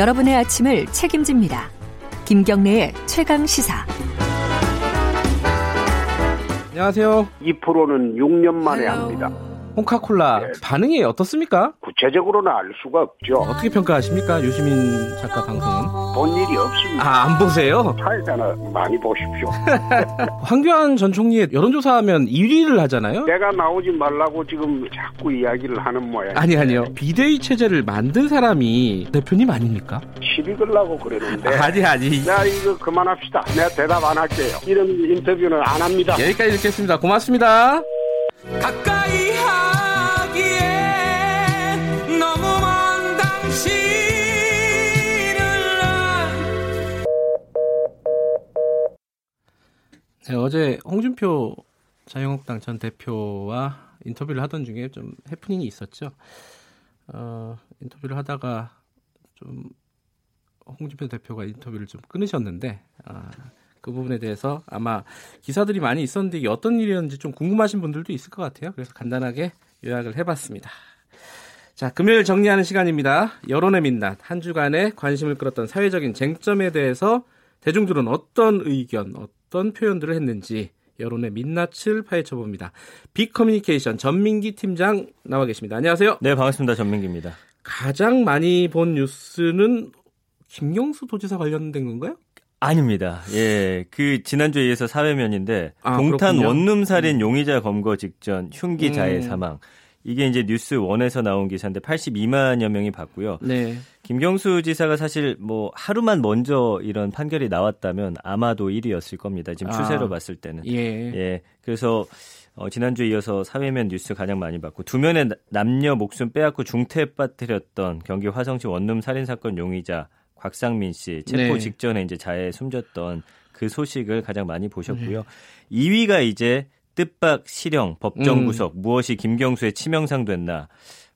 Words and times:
여러분의 0.00 0.34
아침을 0.34 0.86
책임집니다. 0.86 1.68
김경래의 2.24 2.94
최강 3.04 3.44
시사. 3.44 3.84
안녕하세요. 6.70 7.28
2%는 7.42 8.14
6년 8.16 8.54
만에 8.54 8.86
합니다. 8.86 9.28
홍카콜라 9.76 10.40
네. 10.40 10.46
반응이 10.62 11.02
어떻습니까? 11.04 11.74
구체적으로는 12.00 12.50
알 12.50 12.72
수가 12.82 13.02
없죠. 13.02 13.34
어떻게 13.34 13.68
평가하십니까? 13.68 14.40
유시민 14.42 14.74
작가 15.20 15.44
방송은? 15.44 16.14
본 16.14 16.30
일이 16.34 16.56
없습니다. 16.56 17.04
아, 17.06 17.24
안 17.24 17.38
보세요? 17.38 17.94
사회자나 17.98 18.54
많이 18.72 18.98
보십시오. 18.98 19.50
황교안 20.42 20.96
전 20.96 21.12
총리의 21.12 21.48
여론조사하면 21.52 22.26
1위를 22.26 22.78
하잖아요? 22.78 23.24
내가 23.24 23.50
나오지 23.52 23.90
말라고 23.90 24.44
지금 24.46 24.88
자꾸 24.94 25.32
이야기를 25.32 25.78
하는 25.78 26.10
모양. 26.10 26.36
아니, 26.36 26.56
아니요. 26.56 26.86
비대위 26.94 27.38
체제를 27.38 27.82
만든 27.82 28.28
사람이 28.28 29.08
대표님 29.12 29.50
아닙니까? 29.50 30.00
시비 30.22 30.54
걸라고 30.56 30.98
그러는데. 30.98 31.50
아니, 31.56 31.84
아니. 31.84 32.24
나 32.24 32.44
이거 32.44 32.76
그만합시다. 32.78 33.44
내가 33.54 33.68
대답 33.68 34.02
안 34.04 34.16
할게요. 34.16 34.56
이런 34.66 34.88
인터뷰는 34.88 35.60
안 35.60 35.82
합니다. 35.82 36.14
여기까지 36.14 36.52
듣겠습니다. 36.56 36.98
고맙습니다. 36.98 37.82
가까 38.60 38.99
네, 50.28 50.34
어제 50.34 50.78
홍준표 50.84 51.56
자유한국당 52.04 52.60
전 52.60 52.78
대표와 52.78 53.96
인터뷰를 54.04 54.42
하던 54.42 54.66
중에 54.66 54.88
좀 54.88 55.14
해프닝이 55.30 55.64
있었죠. 55.64 56.10
어, 57.06 57.58
인터뷰를 57.80 58.18
하다가 58.18 58.70
좀 59.34 59.70
홍준표 60.66 61.08
대표가 61.08 61.44
인터뷰를 61.44 61.86
좀 61.86 62.02
끊으셨는데 62.06 62.82
아, 63.06 63.30
그 63.80 63.92
부분에 63.92 64.18
대해서 64.18 64.62
아마 64.66 65.04
기사들이 65.40 65.80
많이 65.80 66.02
있었는데 66.02 66.36
이게 66.36 66.48
어떤 66.48 66.78
일이었는지 66.80 67.16
좀 67.16 67.32
궁금하신 67.32 67.80
분들도 67.80 68.12
있을 68.12 68.28
것 68.28 68.42
같아요. 68.42 68.72
그래서 68.72 68.92
간단하게 68.92 69.52
요약을 69.86 70.18
해봤습니다. 70.18 70.70
자, 71.74 71.88
금요일 71.94 72.24
정리하는 72.24 72.62
시간입니다. 72.62 73.32
여론의 73.48 73.80
민낯 73.80 74.18
한 74.20 74.42
주간의 74.42 74.96
관심을 74.96 75.36
끌었던 75.36 75.66
사회적인 75.66 76.12
쟁점에 76.12 76.72
대해서 76.72 77.24
대중들은 77.62 78.06
어떤 78.06 78.60
의견, 78.66 79.14
어떤 79.50 79.72
표현들을 79.72 80.14
했는지 80.14 80.70
여론의 81.00 81.32
민낯을 81.32 82.02
파헤쳐 82.08 82.36
봅니다. 82.36 82.70
빅 83.12 83.32
커뮤니케이션 83.32 83.98
전민기 83.98 84.52
팀장 84.52 85.06
나와 85.24 85.44
계십니다. 85.44 85.76
안녕하세요. 85.76 86.18
네, 86.20 86.34
반갑습니다. 86.36 86.76
전민기입니다. 86.76 87.32
가장 87.64 88.22
많이 88.24 88.68
본 88.68 88.94
뉴스는 88.94 89.90
김경수 90.46 91.06
도지사 91.08 91.36
관련된 91.36 91.84
건가요? 91.84 92.16
아닙니다. 92.60 93.22
예, 93.34 93.86
그 93.90 94.22
지난주에 94.22 94.68
이어서 94.68 94.86
사회면인데 94.86 95.72
아, 95.82 95.96
동탄 95.96 96.36
그렇군요. 96.36 96.46
원룸 96.46 96.84
살인 96.84 97.20
용의자 97.20 97.60
검거 97.60 97.96
직전 97.96 98.50
흉기 98.52 98.92
자해 98.92 99.16
음. 99.16 99.22
사망. 99.22 99.58
이게 100.02 100.26
이제 100.26 100.44
뉴스 100.44 100.74
원에서 100.74 101.20
나온 101.20 101.46
기사인데 101.48 101.80
82만여 101.80 102.68
명이 102.70 102.90
봤고요. 102.90 103.38
네. 103.42 103.74
김경수 104.02 104.62
지사가 104.62 104.96
사실 104.96 105.36
뭐 105.38 105.70
하루만 105.74 106.22
먼저 106.22 106.80
이런 106.82 107.10
판결이 107.10 107.48
나왔다면 107.48 108.16
아마도 108.24 108.70
1위였을 108.70 109.18
겁니다. 109.18 109.52
지금 109.54 109.72
아. 109.72 109.76
추세로 109.76 110.08
봤을 110.08 110.36
때는. 110.36 110.64
예. 110.66 110.74
예. 111.14 111.42
그래서 111.60 112.06
어, 112.54 112.68
지난주에 112.70 113.08
이어서 113.08 113.44
사회면 113.44 113.88
뉴스 113.88 114.14
가장 114.14 114.38
많이 114.38 114.58
봤고 114.60 114.82
두 114.84 114.98
면의 114.98 115.28
나- 115.28 115.36
남녀 115.50 115.94
목숨 115.94 116.30
빼앗고 116.32 116.64
중태에 116.64 117.06
빠뜨렸던 117.16 118.00
경기 118.04 118.26
화성시 118.26 118.66
원룸 118.66 119.00
살인 119.02 119.24
사건 119.26 119.56
용의자 119.58 120.08
곽상민 120.34 120.92
씨 120.92 121.22
체포 121.26 121.54
네. 121.54 121.58
직전에 121.58 122.02
이제 122.02 122.16
자해에 122.16 122.50
숨졌던 122.52 123.22
그 123.52 123.68
소식을 123.68 124.22
가장 124.22 124.46
많이 124.46 124.68
네. 124.68 124.74
보셨고요. 124.74 125.24
2위가 125.70 126.24
이제 126.26 126.66
뜻밖 126.94 127.48
실형 127.48 127.96
법정 128.00 128.40
음. 128.40 128.46
구속 128.46 128.78
무엇이 128.78 129.16
김경수의 129.16 129.72
치명상 129.72 130.24
됐나 130.24 130.68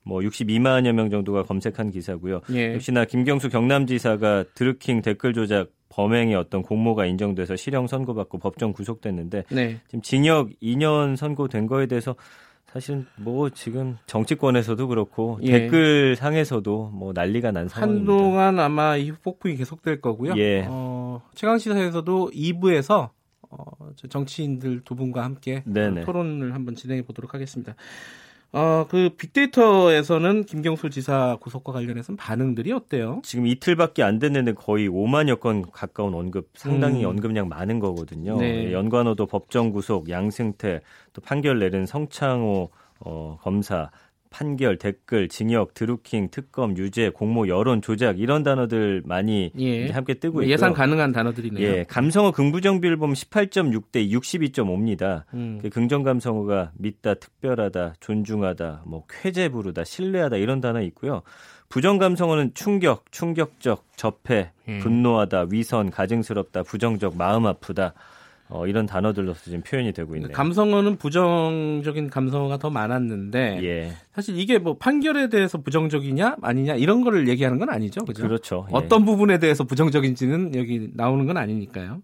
뭐 0.05 0.21
62만여 0.21 0.93
명 0.93 1.11
정도가 1.11 1.45
검색한 1.45 1.91
기사고요. 1.91 2.41
예. 2.53 2.75
역시나 2.75 3.05
김경수 3.07 3.49
경남지사가 3.49 4.45
드루킹 4.55 5.03
댓글 5.03 5.33
조작 5.33 5.71
범행의 5.89 6.35
어떤 6.35 6.63
공모가 6.63 7.07
인정돼서 7.07 7.57
실형 7.57 7.87
선고받고 7.87 8.39
법정 8.39 8.73
구속됐는데 8.73 9.45
네. 9.51 9.81
지금 9.87 10.03
징역 10.03 10.51
2년 10.61 11.17
선고된 11.17 11.67
거에 11.67 11.87
대해서 11.87 12.17
사실은 12.67 13.07
뭐 13.17 13.51
지금 13.51 13.97
정치권에서도 14.07 14.89
그렇고 14.89 15.39
예. 15.43 15.53
댓글 15.53 16.17
상에서도 16.17 16.91
뭐 16.93 17.13
난리가 17.15 17.53
난 17.53 17.69
상황입니다. 17.69 18.13
한동안 18.13 18.59
아마 18.59 18.97
이 18.97 19.13
폭풍이 19.13 19.55
계속될 19.57 20.01
거고요. 20.01 20.35
예. 20.37 20.67
어, 20.69 21.23
최강 21.35 21.59
시사에서도 21.59 22.33
2부에서 22.35 23.11
어, 23.57 23.91
저 23.97 24.09
정치인들 24.09 24.83
두 24.85 24.95
분과 24.95 25.23
함께 25.23 25.63
네네. 25.67 26.03
어, 26.03 26.05
토론을 26.05 26.55
한번 26.55 26.75
진행해 26.75 27.03
보도록 27.03 27.35
하겠습니다. 27.35 27.75
어, 28.53 28.87
그 28.89 29.11
빅데이터에서는 29.19 30.45
김경수 30.45 30.89
지사 30.89 31.37
구속과 31.41 31.73
관련해서는 31.73 32.17
반응들이 32.17 32.71
어때요? 32.71 33.21
지금 33.25 33.49
이틀밖에 33.49 34.05
안 34.05 34.21
됐는데 34.21 34.53
거의 34.53 34.89
5만여 34.89 35.41
건 35.41 35.65
가까운 35.73 36.15
언급, 36.15 36.51
상당히 36.55 37.05
음. 37.05 37.11
언급량 37.11 37.49
많은 37.49 37.81
거거든요. 37.81 38.37
네. 38.39 38.67
예, 38.69 38.73
연관어도 38.73 39.27
법정 39.27 39.73
구속, 39.73 40.09
양승태, 40.09 40.83
또 41.13 41.21
판결 41.21 41.59
내린 41.59 41.85
성창호 41.85 42.71
어, 43.01 43.39
검사, 43.43 43.91
판결, 44.35 44.79
댓글, 44.79 45.29
징역, 45.29 45.75
드루킹, 45.75 46.31
특검, 46.33 46.77
유죄, 46.77 47.09
공모, 47.09 47.47
여론, 47.47 47.81
조작 47.81 48.19
이런 48.19 48.43
단어들 48.43 49.05
많이 49.07 49.53
예. 49.57 49.89
함께 49.91 50.15
뜨고 50.15 50.43
있고요. 50.43 50.53
예상 50.53 50.73
가능한 50.73 51.13
단어들이네요. 51.13 51.65
예, 51.65 51.85
감성어 51.89 52.33
긍부정비를 52.33 52.97
보면 52.97 53.15
18.6 53.15 53.93
대 53.93 54.05
62.5입니다. 54.09 55.23
음. 55.35 55.61
그 55.63 55.71
긍정 55.71 56.03
감성어가 56.03 56.73
믿다, 56.77 57.15
특별하다, 57.15 57.95
존중하다, 58.01 58.83
뭐 58.87 59.05
쾌재 59.09 59.51
부르다, 59.51 59.85
신뢰하다 59.85 60.39
이런 60.39 60.61
단어 60.61 60.83
있고요. 60.83 61.23
부정 61.69 61.99
감성어는 61.99 62.55
충격, 62.55 63.13
충격적, 63.13 63.87
접해, 63.95 64.51
음. 64.69 64.81
분노하다, 64.83 65.47
위선, 65.51 65.91
가증스럽다, 65.91 66.65
부정적, 66.65 67.17
마음 67.17 67.47
아프다. 67.47 67.95
어, 68.49 68.67
이런 68.67 68.87
단어들로서 68.87 69.45
지금 69.45 69.63
표현이 69.63 69.93
되고 69.93 70.15
있네요. 70.17 70.31
감성어는 70.33 70.97
부정적인 70.97 72.11
감성어가 72.11 72.59
더 72.59 72.71
많았는데 72.71 73.61
예, 73.65 73.93
사실 74.13 74.39
이게 74.39 74.59
뭐 74.59 74.77
판결에 74.77 75.29
대해서 75.29 75.59
부정적이냐 75.59 76.37
아니냐 76.43 76.75
이런 76.75 77.03
거를 77.03 77.29
얘기하는 77.29 77.59
건 77.59 77.71
아니죠. 77.71 78.05
그죠? 78.05 78.23
그렇죠. 78.23 78.67
예. 78.71 78.77
어떤 78.77 79.05
부분에 79.05 79.39
대해서 79.39 79.65
부정적인지는 79.65 80.55
여기 80.57 80.91
나오는 80.95 81.27
건 81.27 81.37
아니니까요. 81.39 82.03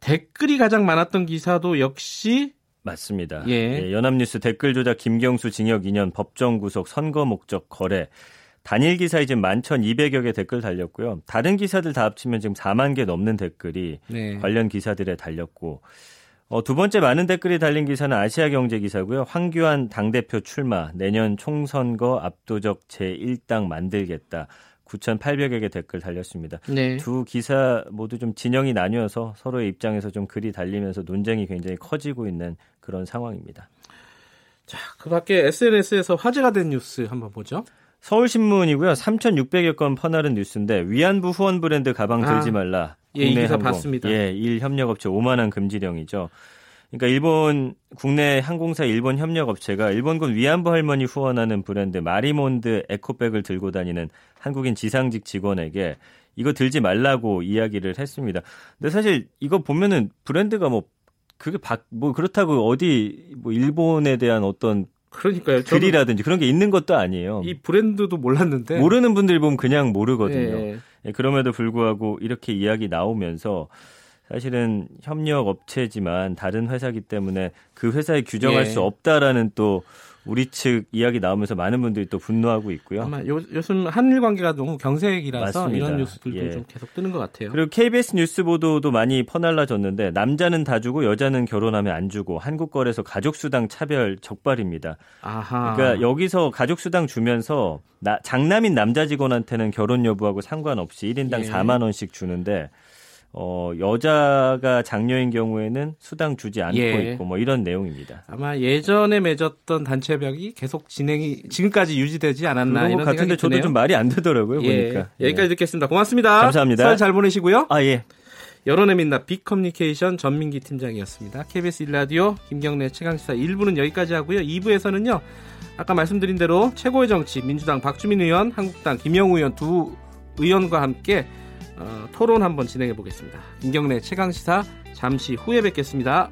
댓글이 0.00 0.58
가장 0.58 0.84
많았던 0.84 1.26
기사도 1.26 1.80
역시 1.80 2.54
맞습니다. 2.82 3.44
예. 3.48 3.84
예, 3.84 3.92
연합뉴스 3.92 4.40
댓글 4.40 4.74
조작 4.74 4.98
김경수 4.98 5.50
징역 5.50 5.82
2년 5.82 6.12
법정 6.12 6.58
구속 6.58 6.88
선거 6.88 7.24
목적 7.24 7.68
거래 7.68 8.08
단일 8.62 8.96
기사에 8.96 9.26
지금 9.26 9.42
11,200여 9.42 10.22
개 10.22 10.32
댓글 10.32 10.60
달렸고요. 10.60 11.22
다른 11.26 11.56
기사들 11.56 11.92
다 11.92 12.04
합치면 12.04 12.40
지금 12.40 12.54
4만 12.54 12.94
개 12.94 13.04
넘는 13.04 13.36
댓글이 13.36 14.00
네. 14.08 14.38
관련 14.38 14.68
기사들에 14.68 15.16
달렸고 15.16 15.80
어, 16.48 16.64
두 16.64 16.74
번째 16.74 16.98
많은 16.98 17.26
댓글이 17.28 17.60
달린 17.60 17.84
기사는 17.84 18.14
아시아 18.16 18.48
경제 18.48 18.80
기사고요. 18.80 19.24
황교안 19.28 19.88
당대표 19.88 20.40
출마, 20.40 20.90
내년 20.94 21.36
총선거 21.36 22.18
압도적 22.18 22.88
제1당 22.88 23.66
만들겠다. 23.68 24.48
9,800여 24.84 25.60
개 25.60 25.68
댓글 25.68 26.00
달렸습니다. 26.00 26.58
네. 26.68 26.96
두 26.96 27.24
기사 27.24 27.84
모두 27.92 28.18
좀 28.18 28.34
진영이 28.34 28.72
나뉘어서 28.72 29.34
서로의 29.36 29.68
입장에서 29.68 30.10
좀 30.10 30.26
글이 30.26 30.50
달리면서 30.50 31.02
논쟁이 31.02 31.46
굉장히 31.46 31.76
커지고 31.76 32.26
있는 32.26 32.56
그런 32.80 33.06
상황입니다. 33.06 33.68
자, 34.66 34.78
그 34.98 35.08
밖에 35.08 35.46
SNS에서 35.46 36.16
화제가 36.16 36.50
된 36.50 36.70
뉴스 36.70 37.02
한번 37.02 37.30
보죠. 37.30 37.64
서울신문이고요. 38.00 38.92
3,600여 38.92 39.76
건 39.76 39.94
퍼나른 39.94 40.34
뉴스인데 40.34 40.84
위안부 40.86 41.30
후원 41.30 41.60
브랜드 41.60 41.92
가방 41.92 42.24
아, 42.24 42.34
들지 42.34 42.50
말라. 42.50 42.96
예, 43.16 43.22
이 43.22 43.26
국내 43.26 43.42
기사 43.42 43.54
항공. 43.54 43.64
봤습니다. 43.64 44.10
예, 44.10 44.32
일 44.32 44.60
협력업체 44.60 45.08
5만 45.08 45.38
원 45.38 45.50
금지령이죠. 45.50 46.30
그러니까 46.90 47.06
일본 47.06 47.74
국내 47.96 48.40
항공사 48.40 48.84
일본 48.84 49.16
협력업체가 49.18 49.90
일본군 49.92 50.34
위안부 50.34 50.70
할머니 50.70 51.04
후원하는 51.04 51.62
브랜드 51.62 51.98
마리몬드 51.98 52.82
에코백을 52.88 53.42
들고 53.44 53.70
다니는 53.70 54.08
한국인 54.38 54.74
지상직 54.74 55.24
직원에게 55.24 55.96
이거 56.34 56.52
들지 56.52 56.80
말라고 56.80 57.42
이야기를 57.42 57.94
했습니다. 57.98 58.40
근데 58.78 58.90
사실 58.90 59.28
이거 59.38 59.58
보면은 59.58 60.10
브랜드가 60.24 60.68
뭐 60.68 60.84
그게 61.36 61.58
박, 61.58 61.84
뭐 61.90 62.12
그렇다고 62.12 62.68
어디 62.68 63.34
뭐 63.36 63.52
일본에 63.52 64.16
대한 64.16 64.42
어떤 64.42 64.86
그러니까요. 65.10 65.62
글이라든지 65.64 66.22
그런 66.22 66.38
게 66.38 66.46
있는 66.46 66.70
것도 66.70 66.96
아니에요. 66.96 67.42
이 67.44 67.58
브랜드도 67.58 68.16
몰랐는데 68.16 68.78
모르는 68.78 69.14
분들 69.14 69.38
보면 69.40 69.56
그냥 69.56 69.92
모르거든요. 69.92 70.56
예. 70.56 70.78
예, 71.04 71.12
그럼에도 71.12 71.52
불구하고 71.52 72.18
이렇게 72.20 72.52
이야기 72.52 72.88
나오면서 72.88 73.68
사실은 74.28 74.86
협력 75.02 75.48
업체지만 75.48 76.36
다른 76.36 76.68
회사기 76.68 77.00
때문에 77.00 77.50
그 77.74 77.90
회사에 77.90 78.22
규정할 78.22 78.62
예. 78.62 78.64
수 78.66 78.80
없다라는 78.80 79.50
또 79.54 79.82
우리 80.26 80.46
측 80.46 80.84
이야기 80.92 81.18
나오면서 81.18 81.54
많은 81.54 81.80
분들이 81.80 82.06
또 82.06 82.18
분노하고 82.18 82.70
있고요. 82.72 83.02
아마 83.02 83.20
요, 83.26 83.40
요즘 83.52 83.86
한일 83.86 84.20
관계가 84.20 84.54
너무 84.54 84.76
경색이라서 84.76 85.60
맞습니다. 85.66 85.86
이런 85.86 85.98
뉴스들도 85.98 86.36
예. 86.38 86.50
좀 86.50 86.64
계속 86.68 86.92
뜨는 86.94 87.10
것 87.10 87.18
같아요. 87.18 87.50
그리고 87.50 87.68
KBS 87.70 88.16
뉴스 88.16 88.42
보도도 88.44 88.90
많이 88.90 89.24
퍼날라졌는데 89.24 90.10
남자는 90.10 90.64
다 90.64 90.78
주고 90.80 91.04
여자는 91.04 91.46
결혼하면 91.46 91.94
안 91.94 92.08
주고 92.10 92.38
한국 92.38 92.70
거래소 92.70 93.02
가족 93.02 93.34
수당 93.34 93.68
차별 93.68 94.18
적발입니다. 94.20 94.96
아하. 95.22 95.74
그러니까 95.74 96.00
여기서 96.02 96.50
가족 96.50 96.80
수당 96.80 97.06
주면서 97.06 97.80
나- 97.98 98.18
장남인 98.22 98.74
남자 98.74 99.06
직원한테는 99.06 99.70
결혼 99.70 100.04
여부하고 100.04 100.42
상관없이 100.42 101.06
1인당 101.14 101.44
예. 101.46 101.50
4만 101.50 101.82
원씩 101.82 102.12
주는데 102.12 102.68
어, 103.32 103.72
여자가 103.78 104.82
장녀인 104.82 105.30
경우에는 105.30 105.94
수당 105.98 106.36
주지 106.36 106.62
않고 106.62 106.78
예. 106.78 107.12
있고 107.12 107.24
뭐 107.24 107.38
이런 107.38 107.62
내용입니다. 107.62 108.24
아마 108.26 108.56
예전에 108.56 109.20
맺었던 109.20 109.84
단체벽이 109.84 110.54
계속 110.54 110.88
진행이 110.88 111.44
지금까지 111.48 111.98
유지되지 112.00 112.46
않았나 112.48 112.88
이런 112.88 112.98
것 112.98 113.04
같은데 113.04 113.18
생각이 113.18 113.36
저도 113.38 113.50
드네요. 113.50 113.62
좀 113.62 113.72
말이 113.72 113.94
안 113.94 114.08
되더라고요 114.08 114.62
예, 114.64 114.82
보니까. 114.82 115.08
여기까지 115.20 115.44
예. 115.44 115.48
듣겠습니다. 115.48 115.86
고맙습니다. 115.86 116.40
감사합니다. 116.40 116.82
설 116.84 116.96
잘 116.96 117.12
보내시고요. 117.12 117.66
아 117.70 117.82
예. 117.82 118.02
여론의 118.66 118.96
민낯 118.96 119.24
빅커뮤니케이션 119.26 120.18
전민기 120.18 120.60
팀장이었습니다. 120.60 121.44
KBS 121.44 121.86
1라디오 121.86 122.34
김경래 122.48 122.90
최강시사 122.90 123.34
1부는 123.34 123.78
여기까지 123.78 124.12
하고요. 124.12 124.40
2부에서는요. 124.40 125.20
아까 125.78 125.94
말씀드린 125.94 126.36
대로 126.36 126.70
최고의 126.74 127.08
정치 127.08 127.40
민주당 127.40 127.80
박주민 127.80 128.20
의원, 128.20 128.50
한국당 128.50 128.98
김영우 128.98 129.36
의원 129.38 129.54
두 129.54 129.94
의원과 130.38 130.82
함께 130.82 131.20
어, 131.20 131.39
토론 132.12 132.42
한번 132.42 132.66
진행해 132.66 132.94
보겠습니다. 132.94 133.38
김경래 133.60 134.00
최강 134.00 134.32
시사 134.32 134.64
잠시 134.94 135.34
후에 135.34 135.60
뵙겠습니다. 135.62 136.30